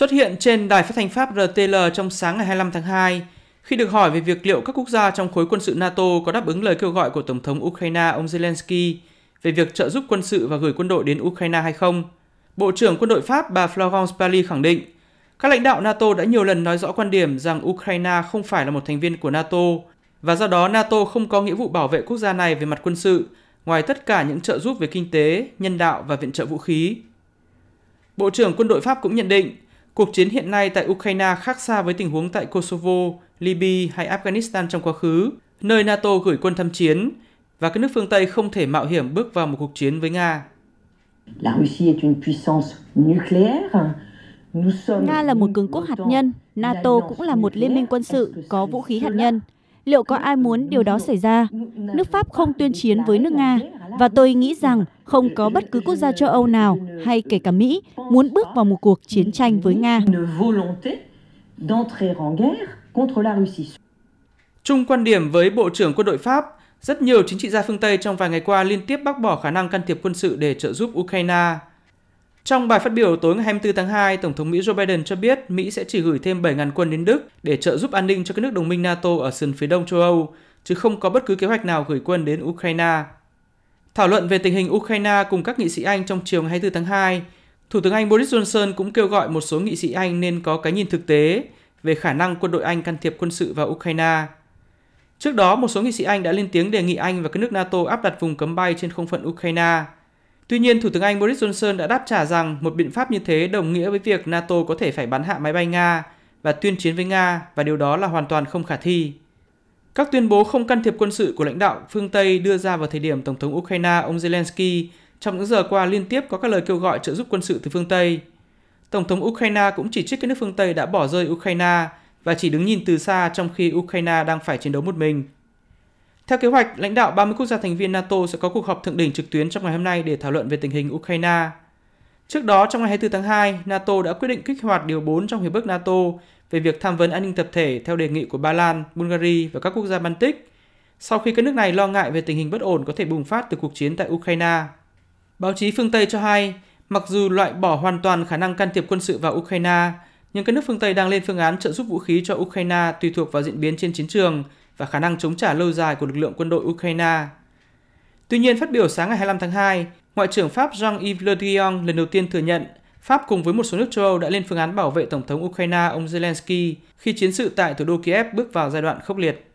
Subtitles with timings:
[0.00, 3.22] xuất hiện trên đài phát thanh Pháp RTL trong sáng ngày 25 tháng 2
[3.62, 6.32] khi được hỏi về việc liệu các quốc gia trong khối quân sự NATO có
[6.32, 8.94] đáp ứng lời kêu gọi của Tổng thống Ukraine ông Zelensky
[9.42, 12.04] về việc trợ giúp quân sự và gửi quân đội đến Ukraine hay không.
[12.56, 14.82] Bộ trưởng quân đội Pháp bà Florence Parly khẳng định
[15.38, 18.64] các lãnh đạo NATO đã nhiều lần nói rõ quan điểm rằng Ukraine không phải
[18.64, 19.62] là một thành viên của NATO
[20.22, 22.80] và do đó NATO không có nghĩa vụ bảo vệ quốc gia này về mặt
[22.82, 23.28] quân sự,
[23.66, 26.58] ngoài tất cả những trợ giúp về kinh tế, nhân đạo và viện trợ vũ
[26.58, 26.96] khí.
[28.16, 29.56] Bộ trưởng quân đội Pháp cũng nhận định,
[29.94, 34.08] cuộc chiến hiện nay tại Ukraine khác xa với tình huống tại Kosovo, Libya hay
[34.08, 37.10] Afghanistan trong quá khứ, nơi NATO gửi quân thăm chiến
[37.60, 40.10] và các nước phương Tây không thể mạo hiểm bước vào một cuộc chiến với
[40.10, 40.44] Nga.
[45.02, 48.34] Nga là một cường quốc hạt nhân, NATO cũng là một liên minh quân sự
[48.48, 49.40] có vũ khí hạt nhân.
[49.84, 51.48] Liệu có ai muốn điều đó xảy ra?
[51.74, 53.58] Nước Pháp không tuyên chiến với nước Nga
[53.98, 57.38] và tôi nghĩ rằng không có bất cứ quốc gia châu Âu nào hay kể
[57.38, 60.00] cả Mỹ muốn bước vào một cuộc chiến tranh với Nga.
[64.62, 66.44] Chung quan điểm với Bộ trưởng quân đội Pháp,
[66.80, 69.36] rất nhiều chính trị gia phương Tây trong vài ngày qua liên tiếp bác bỏ
[69.36, 71.54] khả năng can thiệp quân sự để trợ giúp Ukraine.
[72.44, 75.16] Trong bài phát biểu tối ngày 24 tháng 2, Tổng thống Mỹ Joe Biden cho
[75.16, 78.24] biết Mỹ sẽ chỉ gửi thêm 7.000 quân đến Đức để trợ giúp an ninh
[78.24, 81.10] cho các nước đồng minh NATO ở sườn phía đông châu Âu, chứ không có
[81.10, 83.02] bất cứ kế hoạch nào gửi quân đến Ukraine.
[83.94, 86.74] Thảo luận về tình hình Ukraine cùng các nghị sĩ Anh trong chiều ngày 24
[86.74, 87.22] tháng 2,
[87.70, 90.56] Thủ tướng Anh Boris Johnson cũng kêu gọi một số nghị sĩ Anh nên có
[90.56, 91.44] cái nhìn thực tế
[91.82, 94.22] về khả năng quân đội Anh can thiệp quân sự vào Ukraine.
[95.18, 97.40] Trước đó, một số nghị sĩ Anh đã lên tiếng đề nghị Anh và các
[97.40, 99.82] nước NATO áp đặt vùng cấm bay trên không phận Ukraine.
[100.48, 103.18] Tuy nhiên, Thủ tướng Anh Boris Johnson đã đáp trả rằng một biện pháp như
[103.18, 106.04] thế đồng nghĩa với việc NATO có thể phải bắn hạ máy bay Nga
[106.42, 109.12] và tuyên chiến với Nga và điều đó là hoàn toàn không khả thi.
[109.94, 112.76] Các tuyên bố không can thiệp quân sự của lãnh đạo phương Tây đưa ra
[112.76, 114.86] vào thời điểm Tổng thống Ukraine ông Zelensky
[115.20, 117.60] trong những giờ qua liên tiếp có các lời kêu gọi trợ giúp quân sự
[117.62, 118.20] từ phương Tây.
[118.90, 121.88] Tổng thống Ukraine cũng chỉ trích các nước phương Tây đã bỏ rơi Ukraine
[122.24, 125.24] và chỉ đứng nhìn từ xa trong khi Ukraine đang phải chiến đấu một mình.
[126.26, 128.82] Theo kế hoạch, lãnh đạo 30 quốc gia thành viên NATO sẽ có cuộc họp
[128.84, 131.50] thượng đỉnh trực tuyến trong ngày hôm nay để thảo luận về tình hình Ukraine.
[132.28, 135.26] Trước đó, trong ngày 24 tháng 2, NATO đã quyết định kích hoạt điều 4
[135.26, 135.92] trong hiệp ước NATO
[136.50, 139.48] về việc tham vấn an ninh tập thể theo đề nghị của Ba Lan, Bulgaria
[139.52, 140.50] và các quốc gia Baltic,
[140.98, 143.24] sau khi các nước này lo ngại về tình hình bất ổn có thể bùng
[143.24, 144.62] phát từ cuộc chiến tại Ukraine.
[145.38, 146.54] Báo chí phương Tây cho hay,
[146.88, 149.90] mặc dù loại bỏ hoàn toàn khả năng can thiệp quân sự vào Ukraine,
[150.32, 152.92] nhưng các nước phương Tây đang lên phương án trợ giúp vũ khí cho Ukraine
[153.00, 154.44] tùy thuộc vào diễn biến trên chiến trường
[154.76, 157.26] và khả năng chống trả lâu dài của lực lượng quân đội Ukraine.
[158.28, 159.86] Tuy nhiên, phát biểu sáng ngày 25 tháng 2,
[160.16, 162.66] Ngoại trưởng Pháp Jean-Yves Le Drian lần đầu tiên thừa nhận
[163.00, 165.26] Pháp cùng với một số nước châu Âu đã lên phương án bảo vệ Tổng
[165.26, 169.00] thống Ukraine ông Zelensky khi chiến sự tại thủ đô Kiev bước vào giai đoạn
[169.04, 169.49] khốc liệt.